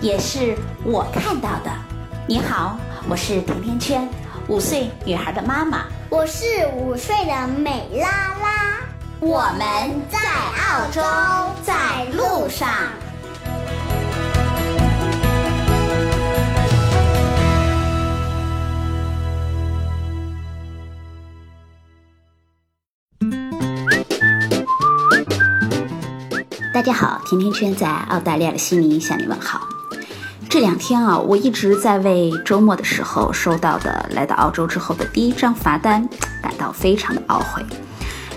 [0.00, 1.70] 也是我看到的。
[2.28, 4.08] 你好，我是甜甜圈，
[4.46, 5.86] 五岁女孩的妈妈。
[6.08, 6.44] 我是
[6.76, 8.08] 五岁的美拉
[8.40, 8.80] 拉。
[9.18, 11.02] 我们在澳洲，
[11.64, 12.68] 在路上。
[26.72, 29.66] 大家好，甜甜圈在澳大利亚的悉尼向你问好。
[30.50, 36.08] 这两天啊，我一直在为周末的时候收到的来到澳洲之后的第一张罚单
[36.42, 37.62] 感到非常的懊悔。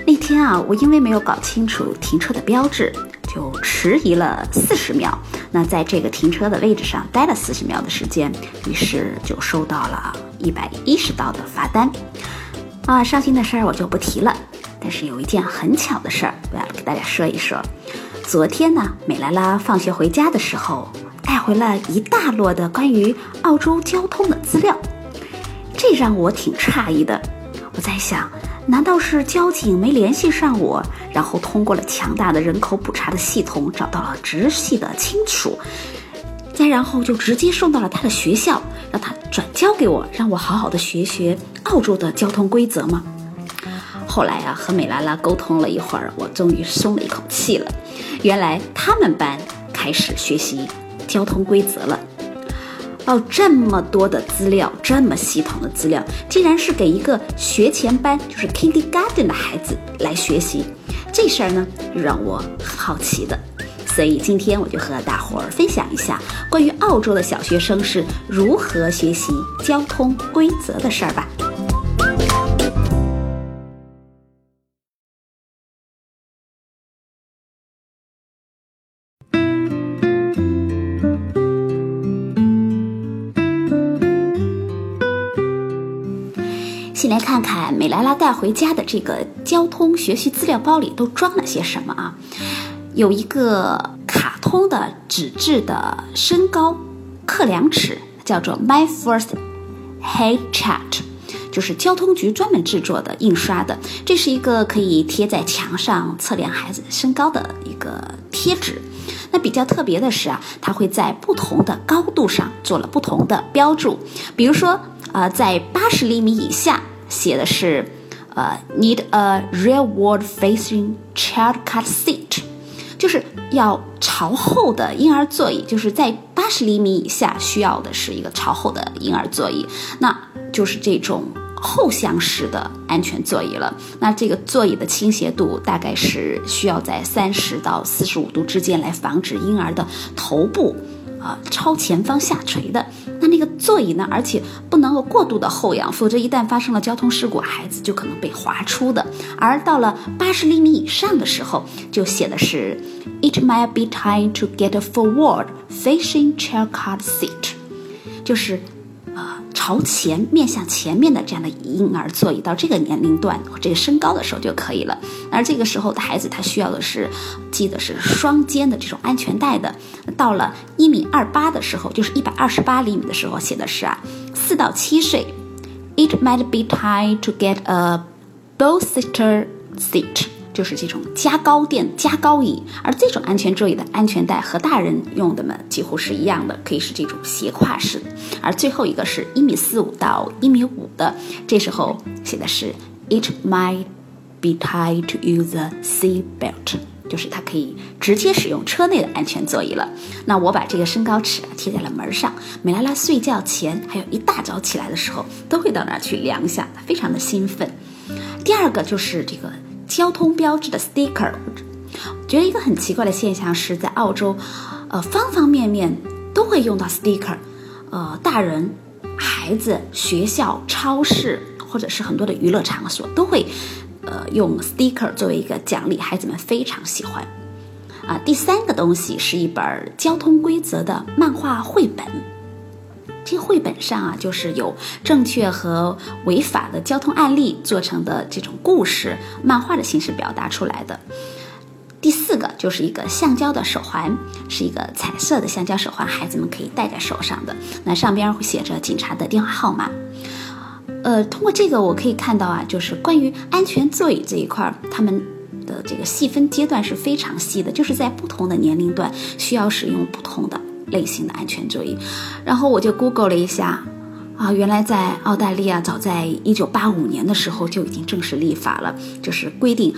[0.05, 2.91] 那天啊，我因为没有搞清楚停车的标志，
[3.33, 5.17] 就迟疑了四十秒。
[5.51, 8.29] 那在这个停车的位置上待了四十秒的时间，
[8.67, 11.89] 于是就收到了一百一十刀的罚单。
[12.87, 14.35] 啊，伤心的事儿我就不提了。
[14.81, 17.61] 但是有一件很巧的事儿，我要给大家说一说。
[18.27, 20.89] 昨天呢，美拉拉放学回家的时候，
[21.31, 24.77] 带回了一大摞的关于澳洲交通的资料，
[25.77, 27.21] 这让我挺诧异的。
[27.73, 28.29] 我在想，
[28.65, 35.57] 难道是交警没联系上我，然后通过了强大的人口普查的系统找到了直系的亲属，
[36.53, 43.01] 再然后就直接送到了他的学校，让他转交给我，让我好好的学学澳洲的交通规则吗？
[44.05, 47.71] 后来啊，和美拉拉沟通了一会儿，我终于松了一口气了。
[48.21, 49.39] 原来他们班
[49.71, 50.67] 开始学习
[51.11, 51.99] 交通规则了。
[53.05, 60.63] 哦，这么多的资料，这么系统的资料，竟然是给一个学前班，就是 kindergarten 的孩子来学习，
[61.11, 63.37] 这事儿呢，让我很好奇的。
[63.87, 66.17] 所以今天我就和大伙儿分享一下
[66.49, 69.33] 关于澳洲的小学生是如何学习
[69.65, 71.27] 交通规则的事儿吧。
[87.11, 92.15] 来看看美拉拉带回家的这个交通学习资料包里都装了些什么啊？
[92.95, 96.77] 有一个卡通的纸质的身高
[97.27, 99.27] 测量尺，叫做 My First
[100.01, 101.01] Height Chart，
[101.51, 103.77] 就是交通局专门制作的印刷的。
[104.05, 108.81] 这是一个可以贴在墙上测量孩子身高的一个贴纸。
[109.31, 113.99] 那比较特别的是啊，它会在不同的高度上做了不同的标注，
[114.37, 114.79] 比如说
[115.11, 116.81] 呃，在八十厘米以下。
[117.11, 117.85] 写的是，
[118.33, 122.41] 呃，need a rearward facing child car seat，
[122.97, 129.67] 就是要朝后的婴儿座椅，就是在八十厘米以下需要的是一个朝后的婴儿座椅，
[129.99, 130.17] 那
[130.53, 133.75] 就是这种后向式的安全座椅了。
[133.99, 139.85] 那这个座椅的倾斜度大概是需要在三十到四十五度之间来防止婴儿的
[140.15, 140.75] 头部。
[141.21, 142.83] 啊，超前方下垂的
[143.41, 144.07] 个座椅呢？
[144.09, 149.05] 而且不能够过度的后仰，否则一旦发生了交通事故，孩子就可能被划出的。
[149.37, 152.79] 而到了八十厘米以上的时候，就写的是
[153.21, 157.55] ，It might be time to get a forward facing child car seat，
[158.23, 158.59] 就是。
[159.53, 164.97] 朝前面向前面的这样的婴儿座椅，到这个年龄段这个身高的时候就可以了。
[165.31, 167.09] 而这个时候的孩子，他需要的是
[167.51, 169.75] 系的是双肩的这种安全带的。
[170.17, 173.99] 到了一米二八的时候，就是一百二十八厘米的时候，写的是啊，
[174.33, 175.25] 四到七岁
[175.95, 178.03] ，It might be time to get a
[178.57, 179.47] bolster
[179.77, 180.30] seat。
[180.53, 188.01] 就是这种加高垫、加高椅，而这种安全座椅的安全带和大人用的呢几乎是一样的，可以是这种斜挎式。
[188.41, 191.15] 而最后一个是一米四五到一米五的，
[191.47, 192.73] 这时候写的是
[193.09, 193.85] It might
[194.41, 196.77] be time to use a seat belt，
[197.09, 199.89] 就是它可以直接使用车内的安全座椅了。
[200.25, 207.69] 那我把这个身高尺贴在了门上，美拉拉睡觉前还有一大早起来的时候都会到那儿去量一下，非常的兴奋。
[208.43, 209.51] 第二个就是这个。
[209.91, 211.33] 交通标志的 sticker，
[212.25, 214.37] 觉得一个很奇怪的现象是在澳洲，
[214.87, 215.97] 呃，方方面面
[216.33, 217.35] 都会用到 sticker，
[217.89, 218.73] 呃，大人、
[219.17, 223.45] 孩子、学校、超市或者是很多的娱乐场所都会，
[224.03, 227.27] 呃，用 sticker 作为一个奖励，孩子们非常喜欢。
[228.07, 232.05] 啊，第三个东西是一本交通规则的漫画绘本。
[233.23, 240.99] 这绘本上啊，就是有正确和违法的交通案例做成的这种故事漫画的形式表达出来的。
[242.01, 244.17] 第四个就是一个橡胶的手环，
[244.49, 247.55] 是一个彩色的橡胶手环，孩子们可以戴在手上的。
[247.83, 249.89] 那上边会写着警察的电话号码。
[251.03, 255.23] 呃，通过这个我可以看到啊，就是关于安全座椅这一块，他们
[255.67, 260.59] 的这个细分阶段是非常细的，就是在不同的年龄段需要使用不同的
[260.91, 261.97] 类型的安全座椅。
[262.45, 263.83] 然后我就 Google 了一下，
[264.37, 269.93] 啊，原来在澳大利亚早在一九八五年的时候就已经正式立法了，就是规定。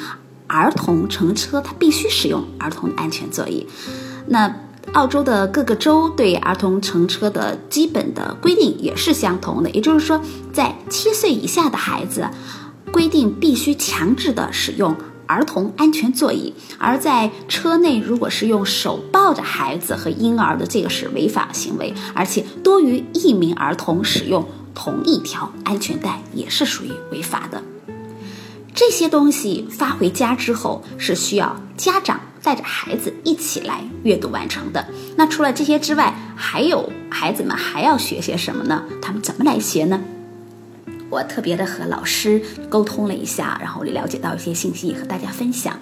[0.46, 3.66] 儿童乘车，他必须使用儿童的安全座椅。
[4.28, 4.54] 那
[4.92, 12.30] 澳洲的各个州对儿童乘车的基本的规定也是相同的，也就是说，在七岁以下的孩子，
[12.92, 14.96] 规定必须强制的使用
[15.28, 27.64] 儿童安全座椅；而在车内，如果是用手抱着孩子和婴儿的，这个是违法行为，而且多于一名儿童使用同一条安全带也是属于违法的。
[28.76, 34.88] 这些东西发回家之后是需要家长带着孩子一起来阅读完成的。
[35.16, 38.84] 那除了这些之外，还有孩子们还要学些什么呢？
[39.00, 40.02] 他们怎么来学呢？
[41.14, 45.80] 我特别的和老师沟通了一下，然后了解到一些信息和大家分享。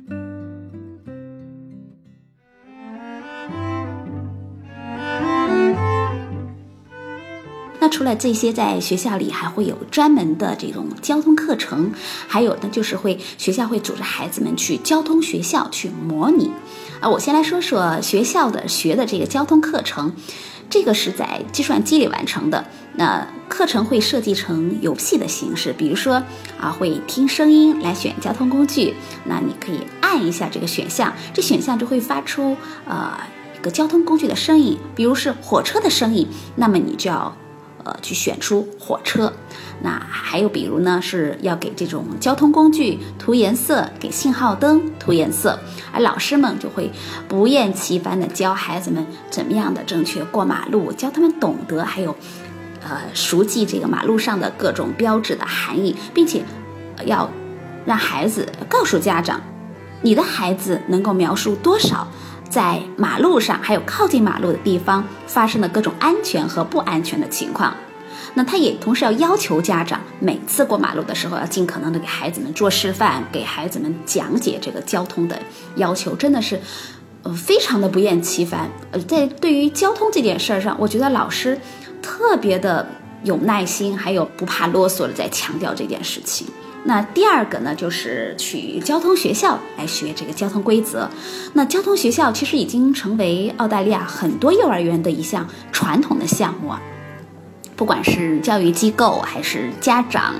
[7.79, 11.93] 那除了这些，在学校里还会有专门的这种交通课程，
[12.27, 16.51] 还有呢就是会学校会组织孩子们去交通学校去模拟。
[16.99, 20.13] 啊，我先来说说学校的学的这个交通课程，
[20.71, 22.65] 这个是在计算机里完成的。
[22.95, 26.23] 那课程会设计成游戏的形式，比如说
[26.59, 28.95] 啊，会听声音来选交通工具，
[29.25, 33.19] 那你可以按一下这个选项，这选项就会发出呃
[33.59, 37.35] 一个交通工具的声音，比如是火车的声音，那么你就要。
[37.83, 39.33] 呃，去选出火车，
[39.81, 45.59] 那还有比如呢，是要给这种交通工具涂颜色，给信号灯涂颜色，
[45.91, 46.91] 而老师们就会
[47.27, 52.15] 不厌其烦地教孩子们怎么样的正确过马路，教他们懂得还有，
[52.83, 56.43] 呃，熟记这个马路上的各种标志的含义，并且
[57.05, 57.29] 要
[57.85, 59.41] 让孩子告诉家长，
[60.01, 62.07] 你的孩子能够描述多少。
[62.51, 67.73] 在马路上，还有靠近马路的地方发生的各种安全和不安全的情况，
[68.33, 75.39] 那他也同时要要求家长每次过马路的时候，要尽可能的给孩子们做示范，给孩子们讲解这个交通的
[75.77, 76.59] 要求，真的是，
[77.23, 78.69] 呃，非常的不厌其烦。
[78.91, 81.57] 呃，在对于交通这件事儿上，我觉得老师
[82.01, 82.85] 特别的
[83.23, 86.47] 有耐心，还有不怕啰嗦的在强调这件事情。
[86.83, 91.09] 那第二个呢，就是去交通学校来学这个交通规则。
[91.53, 96.81] 那交通学校其实已经成为澳大利亚很多幼儿园的一项传统的项目啊，
[97.75, 100.33] 不管是教育机构还是家长。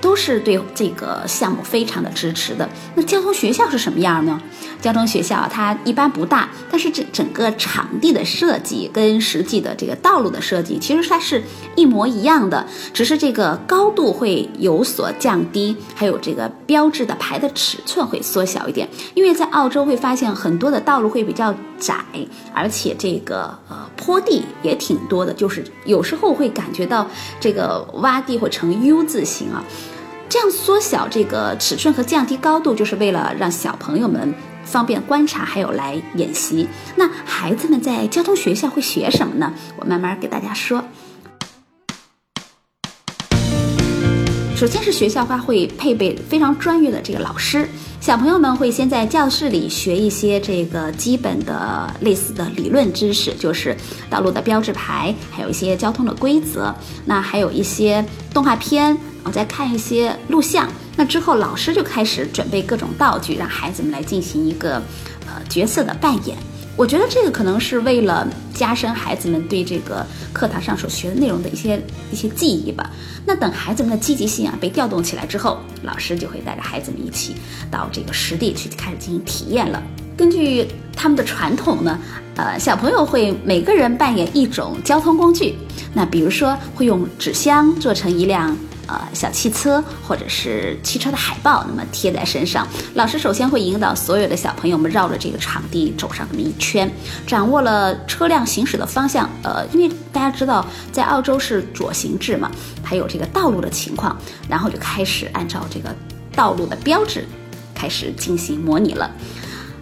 [0.00, 2.68] 都是对这个项目非常的支持的。
[2.94, 4.40] 那交通学校是什么样呢？
[4.80, 11.42] 交通学校它一般不大，但是这整个场地的设计跟实际的这个道路的设计，其实它是
[11.74, 18.88] 一模一样的，只是这个高度会有所降低，还有这个标志的牌的尺寸会缩小一点。
[19.14, 21.94] 因为在澳洲会发现很多的道路会比较窄，
[22.54, 27.06] 而且这个呃坡地也挺多的，就是有时候会感觉到
[27.38, 29.64] 这个洼地会成 U 字形啊。
[30.28, 36.68] 这样缩小这个尺寸和降低高度，就是为了让小朋友们方便观察，还有来演习。
[36.96, 39.54] 那孩子们在交通学校会学什么呢？
[39.78, 40.84] 我慢慢给大家说。
[44.56, 47.68] 首先是学校它会配备非常专业的这个老师，
[48.00, 53.76] 小朋友们会先在教室里学一些这个基本的类似的理论知识，就是
[54.08, 56.74] 道路的标志牌，还有一些交通的规则。
[57.04, 58.96] 那还有一些动画片。
[59.24, 64.76] 我再看一些录像，那之后老师就开始准备各种道具，让孩子们来进行一个
[65.26, 66.38] 呃角色的扮演。
[66.76, 71.80] 我觉得这个可能是为了加深孩子们对这个课堂上所学的内容的一些
[72.12, 72.90] 一些记忆吧。
[73.24, 77.34] 那等孩子们的积极性啊被调动起来之后，老师就会带着孩子们一起
[77.70, 79.82] 到这个实地去开始进行体验了。
[80.16, 81.98] 根据他们的传统呢，
[82.36, 85.54] 呃，小朋友会每个人扮演一种交通工具。
[85.94, 88.54] 那比如说会用纸箱做成一辆。
[88.86, 92.66] 呃，小汽车或者是汽车的海报，那么贴在身上。
[92.94, 96.90] 老师首先会引导所有的小朋友们绕着这个场地走上这么一圈，
[97.26, 99.28] 掌握了车辆行驶的方向。
[99.42, 102.50] 呃，因为大家知道，在澳洲是左行制嘛，
[102.82, 104.16] 还有这个道路的情况，
[104.48, 105.94] 然后就开始按照这个
[106.34, 107.24] 道路的标志
[107.74, 109.10] 开始进行模拟了。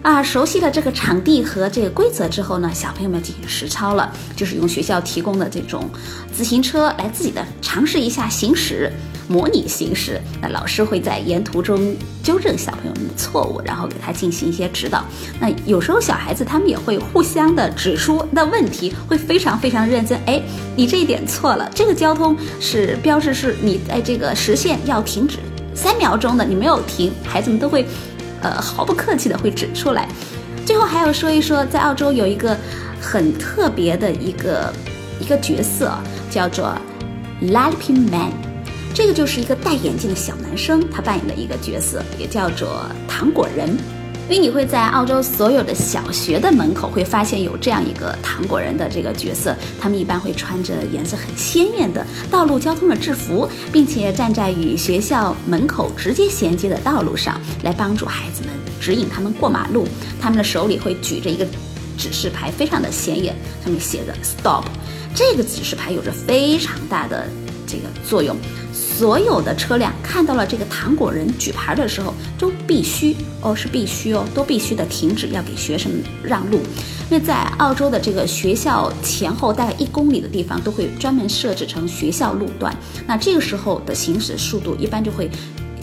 [0.05, 5.89] 啊，熟悉了这个场地和这个规则之后呢，小朋友们进行实操了，就是用学校提供的这种
[6.31, 8.91] 自行车来自己的尝试一下行驶，
[9.27, 10.21] 模拟行驶。
[10.39, 15.03] 那老师会在沿途中纠正小朋友们的错误，然后给他进行一些指导。
[15.39, 20.15] 那有时候小孩子他们也会互相的指出的问题，会非常非常认真。
[20.27, 20.39] 哎，
[20.75, 25.39] 你这一点错了，这个交通是标志是你在这个实线要停止
[25.73, 27.87] 三秒钟的，你没有停，孩子们都会。
[28.41, 30.07] 呃，毫不客气的会指出来。
[30.65, 32.57] 最后还要说一说，在澳洲有一个
[32.99, 34.73] 很特别的一个
[35.19, 35.91] 一个角色，
[36.29, 36.75] 叫做
[37.41, 38.31] Lollipop Man，
[38.93, 43.77] 这个就是一个戴眼镜的小男生，他扮演的一个角色，也叫做糖果人。
[44.27, 58.49] 因为你会在澳洲所有的小学的门口会发现有这样一个糖果人的这个角色，他们一般会穿着颜色很鲜艳的道路交通的制服，并且站在与学校门口直接衔接的道路上来帮助孩子们
[58.81, 59.87] 指引他们过马路。
[60.19, 61.45] 他们的手里会举着一个
[61.95, 64.63] 指示牌，非常的显眼，上面写着 “Stop”。
[65.13, 67.27] 这个指示牌有着非常大的
[67.67, 68.35] 这个作用。
[68.97, 75.91] 所有的车辆看到了这个糖果人举牌的时候，都必须哦，是必须哦，都必须的停止，要给学生
[76.23, 76.59] 让路。
[77.09, 82.73] 因为在澳洲的这个学校前后大概一公里的地方，都会专门设置成学校路段。
[83.05, 85.29] 那这个时候的行驶速度一般就会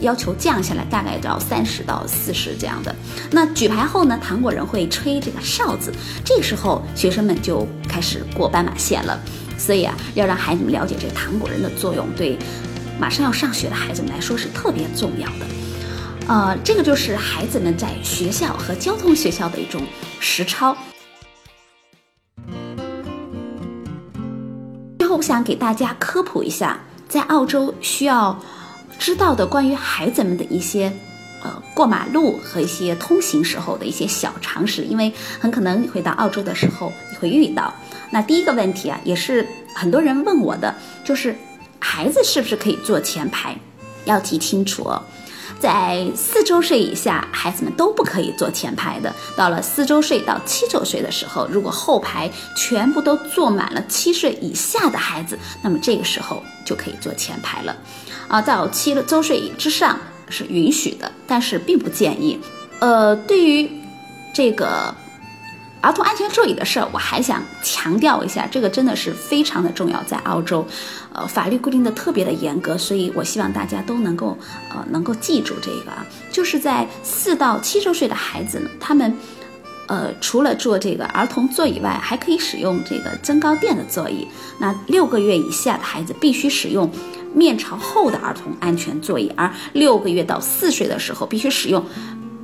[0.00, 2.96] 要求降下来，大概到三十到四十这样的。
[3.30, 5.92] 那举牌后呢，糖果人会吹这个哨子，
[6.24, 9.20] 这个时候学生们就开始过斑马线了。
[9.58, 12.38] 所以啊，要让孩子们了解这个糖果人的作用，对。
[13.00, 15.46] 马上要上学的孩子们来说是特别重要的，
[16.28, 19.82] 呃，这个就是孩子们在学校和交通学校的一种
[20.20, 20.76] 实操。
[24.98, 28.38] 最后，我想给大家科普一下，在澳洲需要
[29.00, 30.92] 知道的关于孩子们的一些
[31.42, 37.74] 呃过马路和一些通行时候的一些小常识，因为很可能你会到澳洲的时候你会遇到。
[38.10, 39.44] 那第一个问题啊，也是
[39.74, 40.72] 很多人问我的，
[41.04, 41.34] 就是。
[41.82, 43.58] 孩子是不是可以坐前排？
[44.04, 45.02] 要记清楚哦，
[45.60, 49.12] 在四周岁以下，孩子们都不可以坐前排的。
[49.36, 57.76] 到了四周岁到七周岁的时候，如果后排全部都坐满了七岁以下的孩子，那么这个时候就可以坐前排了。
[58.28, 59.98] 啊，到七周岁之上
[60.28, 62.40] 是允许的，但是并不建议。
[62.78, 63.70] 呃，对于
[64.32, 64.94] 这个。
[65.82, 70.00] 儿童安全座椅的事儿，我还想强调一下，这个真的是非常的重要。
[70.04, 70.64] 在澳洲，
[71.12, 74.38] 呃，法律规定的特别的严格，所以我希望大家都能够，
[74.70, 79.12] 呃，能够记住这个啊，就是在四到七周岁的孩子呢，他们，
[79.88, 84.28] 呃，除了坐这个儿童座椅外，还可以使用这个增高垫的座椅。
[84.58, 86.88] 那六个月以下的孩子必须使用
[87.34, 91.84] 面朝后的儿童安全座椅，而六个月到四岁的时候必须使用。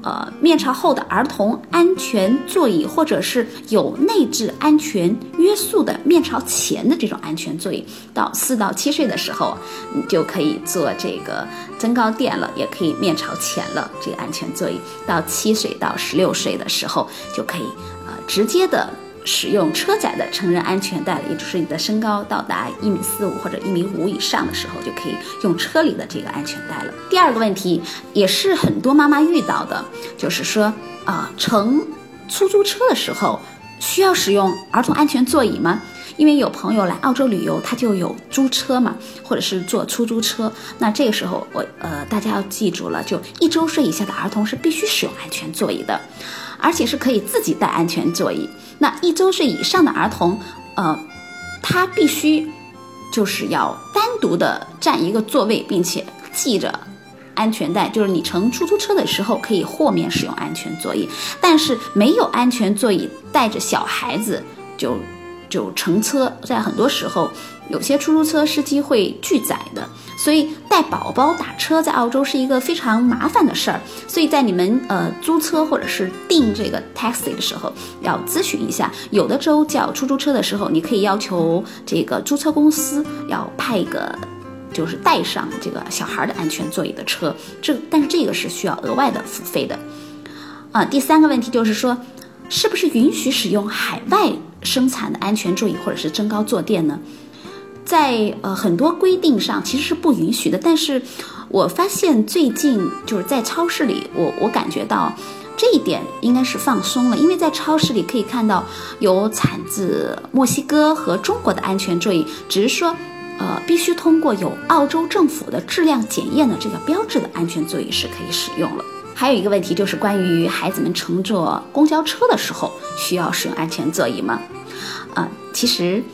[0.02, 9.56] 呃，面朝后的儿童安全座椅，或者是有内置安全约束的面朝前的这种安全座椅，到四到七岁的时候，
[9.92, 11.46] 你就可以坐这个
[11.78, 13.90] 增高垫了，也可以面朝前了。
[14.00, 17.66] 这个安全座椅到七岁到十六岁的时候，就可以
[18.06, 18.88] 呃直接的。
[19.30, 26.94] 使用车载的成人安全带了，也就是你的身高到达一米四五或者一米五以上的时候，就可以用车里的这个安全带了。
[27.10, 27.82] 第二个问题
[28.14, 29.84] 也是很多妈妈遇到的，
[30.16, 30.72] 就是说
[31.04, 31.86] 啊，乘
[32.26, 33.38] 出租车的时候
[33.78, 35.82] 需要使用儿童安全座椅吗？
[36.16, 40.50] 因为有朋友来澳洲旅游，他就有租车嘛，或者是坐出租车。
[40.78, 46.00] 那这个时候，我呃，大家要记住了，就一周岁以下的儿童是必须使用安全座椅的。
[46.60, 48.50] 而且是可以自己带安全座椅。
[48.78, 50.38] 那一周岁以上的儿童，
[50.76, 50.98] 呃，
[51.62, 52.50] 他必须
[53.12, 56.72] 就是要单独的占一个座位，并且系着
[57.34, 57.88] 安全带。
[57.88, 61.08] 就是你乘出租车的时候，可以豁免使用安全座椅，
[61.40, 64.42] 但是没有安全座椅带着小孩子
[64.76, 64.96] 就。
[65.50, 67.30] 就乘车，在很多时候，
[67.68, 73.80] 有些出租车司机会拒载的，所以带宝宝打车在澳洲是一个非常麻烦的事儿。
[74.06, 78.90] 所以在你们呃租车或者是订这个 taxi 的时候，要咨询一下。
[79.10, 84.16] 有的州叫出租车的时候，你可以要求这个租车公司要派一个，
[84.72, 87.34] 就是带上这个小孩的安全座椅的车。
[87.60, 89.78] 这但是这个是需要额外的付费的。
[90.72, 91.96] 啊，第三个问题就是说，
[92.48, 94.32] 是不是允许使用海外？
[94.60, 96.98] 生产的安全座椅或者是增高坐垫呢，
[97.88, 100.58] 在呃很多规定上其实是不允许的。
[100.58, 101.00] 但是
[101.48, 105.10] 我发现最近就是在超市里，我我感觉到
[105.56, 108.62] 这一点应该是放松了，因为在超市里可以看到
[108.98, 112.94] 有产自墨西哥和中国的安全座椅，只是说
[113.38, 118.84] 呃必须通过有澳洲政府的质量检验的这个标志的安全座椅是可以使用了。
[119.14, 124.38] 还有一个问题就是关于孩子们乘坐公交车的时候需要使用安全座椅吗？
[125.14, 126.04] 啊，其实。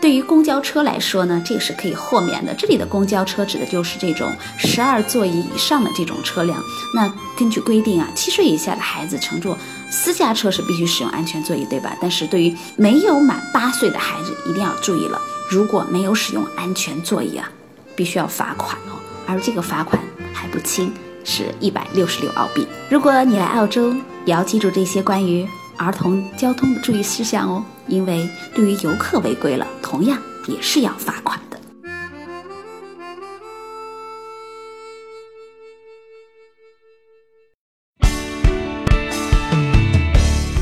[0.00, 2.52] 对于公交车来说呢，这个是可以豁免的。
[2.54, 6.62] 这里的公交车指的就是这种十二座椅以上的这种车辆。
[6.94, 9.56] 那根据规定啊，七岁以下的孩子乘坐
[9.90, 11.96] 私家车是必须使用安全座椅，对吧？
[12.00, 17.50] 但是对于没有满八岁的孩子，一定要注意了，如果没有使用安全座椅啊，
[17.96, 19.00] 必须要罚款哦。
[19.26, 19.98] 而这个罚款
[20.34, 20.92] 还不轻，
[21.24, 22.66] 是一百六十六澳币。
[22.90, 23.94] 如果你来澳洲，
[24.26, 25.48] 也要记住这些关于。
[25.76, 31.58] 儿童交通的注意事项哦，因为对于游客违规了，同样也是要罚款的。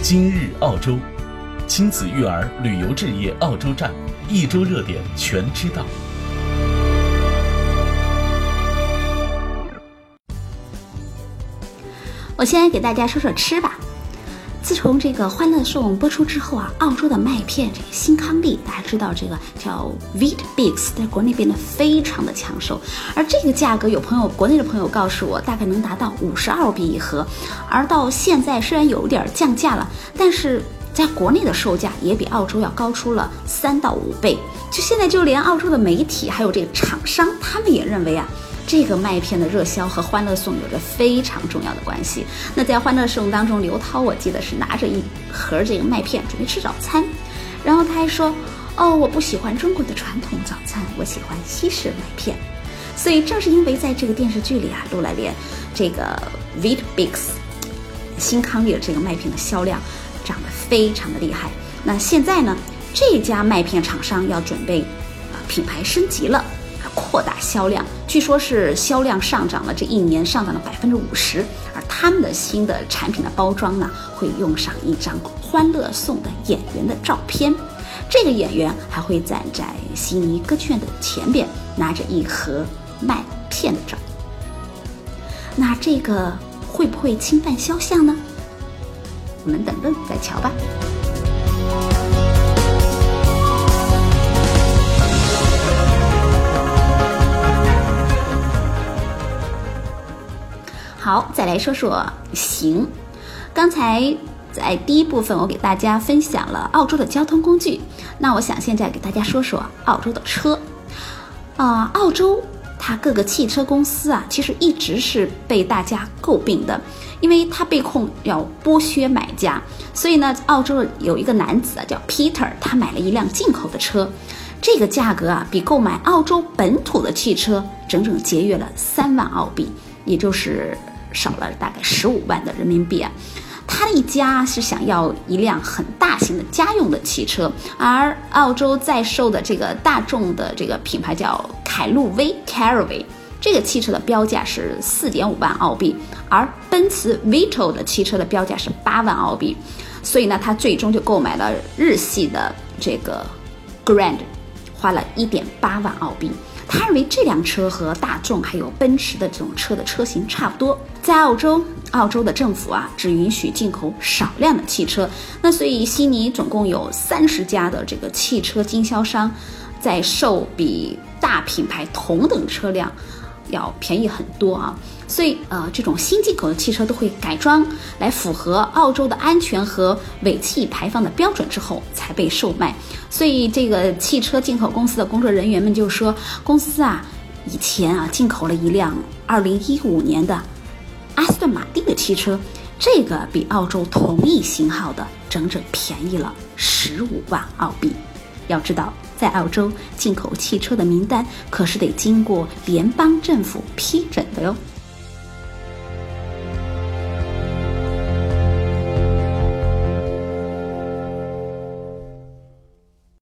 [0.03, 0.99] 今日澳洲，
[1.67, 3.91] 亲子育儿旅游置业澳洲站，
[4.29, 5.87] 一周热点全知道。
[12.37, 13.79] 我先给大家说说吃吧。
[14.63, 22.81] 自从这个《欢乐颂》播出之后啊，澳洲的麦片这个新康利，大家知道这个叫 Wheat Bix，在国内变得非常的抢手。
[23.17, 27.27] 而这个价格，有朋友国内的朋友告诉我，大概能达到五十澳币一盒。
[27.69, 30.63] 而到现在虽然有点降价了，但是
[30.95, 34.39] 在国内的售价也比澳洲要高出了三到五倍。
[34.71, 38.27] 就现在，就连澳洲的媒体还有这个厂商，他们也认为啊。
[38.67, 42.25] 这个麦片的热销和《欢乐颂》有着非常重要的关系。
[42.55, 47.05] 那在《欢乐颂》当中，刘涛我记得是拿着一盒这个麦片准备吃早餐，
[47.65, 48.35] 然后他还说
[48.77, 52.37] ：“哦，我不喜欢中国的传统早餐，我喜欢西式麦片。”
[52.97, 55.35] 所以正是因为在这个电视剧里啊，陆来莲
[55.75, 56.17] 这个
[56.63, 57.11] Wheat Bix
[58.19, 59.81] 新康利的这个麦片的销量
[60.25, 61.51] 涨得非常的厉害。
[61.83, 62.57] 那现在呢，
[62.95, 64.83] 这家麦片厂商要准备
[65.33, 66.45] 啊品牌升级了。
[66.95, 71.45] 扩大销量，据说是销量上涨了，这一年上涨了百分之五十。
[71.75, 77.55] 而他们的新的产品的包装呢，会用上一张《欢乐颂》的演员的照片，
[78.11, 82.65] 这个演员还会站在悉尼歌剧院的前边，拿着一盒
[83.01, 83.97] 麦片的照。
[85.57, 86.33] 那这个
[86.67, 88.17] 会不会侵犯肖像呢？
[89.45, 90.51] 我们等等再瞧吧。
[101.03, 102.87] 好，再来说说行。
[103.53, 104.17] 刚才
[104.53, 107.81] 在第一部分，我给大家分享了澳洲的交通工具。
[108.21, 110.57] 那我想现在给大家说说澳洲的车。
[111.57, 112.41] 啊，澳洲
[112.79, 116.81] 它各个汽车公司啊，其实一直是被大家诟病的，
[117.21, 119.61] 因为它被控要剥削买家。
[119.93, 124.09] 所以呢，澳洲有一个男子啊，叫 Peter，他买了一辆进口的车，
[124.61, 129.69] 这个价格啊，比购买澳洲本土的汽车整整节约了三万澳币，
[130.05, 130.79] 也就是。
[131.13, 133.11] 少了大概十五万的人民币啊！
[133.67, 143.05] 他一家是想要一辆很大型的家用的汽车，而澳洲在售的这个大众的这个品牌叫凯路威 （Caraway），
[143.41, 145.97] 这个汽车的标价是四点五万澳币，
[146.29, 149.57] 而奔驰 Vito 的汽车的标价是八万澳币，
[150.03, 153.25] 所以呢，他最终就购买了日系的这个
[153.87, 154.19] Grand，
[154.75, 156.31] 花了一点八万澳币。
[156.73, 160.79] 他认为这辆车和大众还有奔驰的这种车的车型差不多。
[161.03, 165.09] 在澳洲，澳洲的政府啊只允许进口少量的汽车，
[165.43, 169.31] 那所以悉尼总共有三十家的这个汽车经销商，
[169.81, 172.91] 在售比大品牌同等车辆
[173.51, 174.75] 要便宜很多啊。
[175.13, 177.63] 所以呃，这种新进口的汽车都会改装
[177.99, 182.75] 来符合澳洲的安全和尾气排放的标准之后才被售卖。
[183.11, 187.05] 所以这个汽车进口公司的工作人员们就说，公司啊
[187.45, 188.97] 以前啊进口了一辆
[189.27, 190.43] 二零一五年的
[191.17, 192.41] 阿斯顿马丁的汽车，
[192.79, 197.93] 这个比澳洲同一型号的整整便宜了十五万澳币。
[198.49, 204.57] 要知道，在澳洲进口汽车的名单可是得经过联邦政府批准的哟。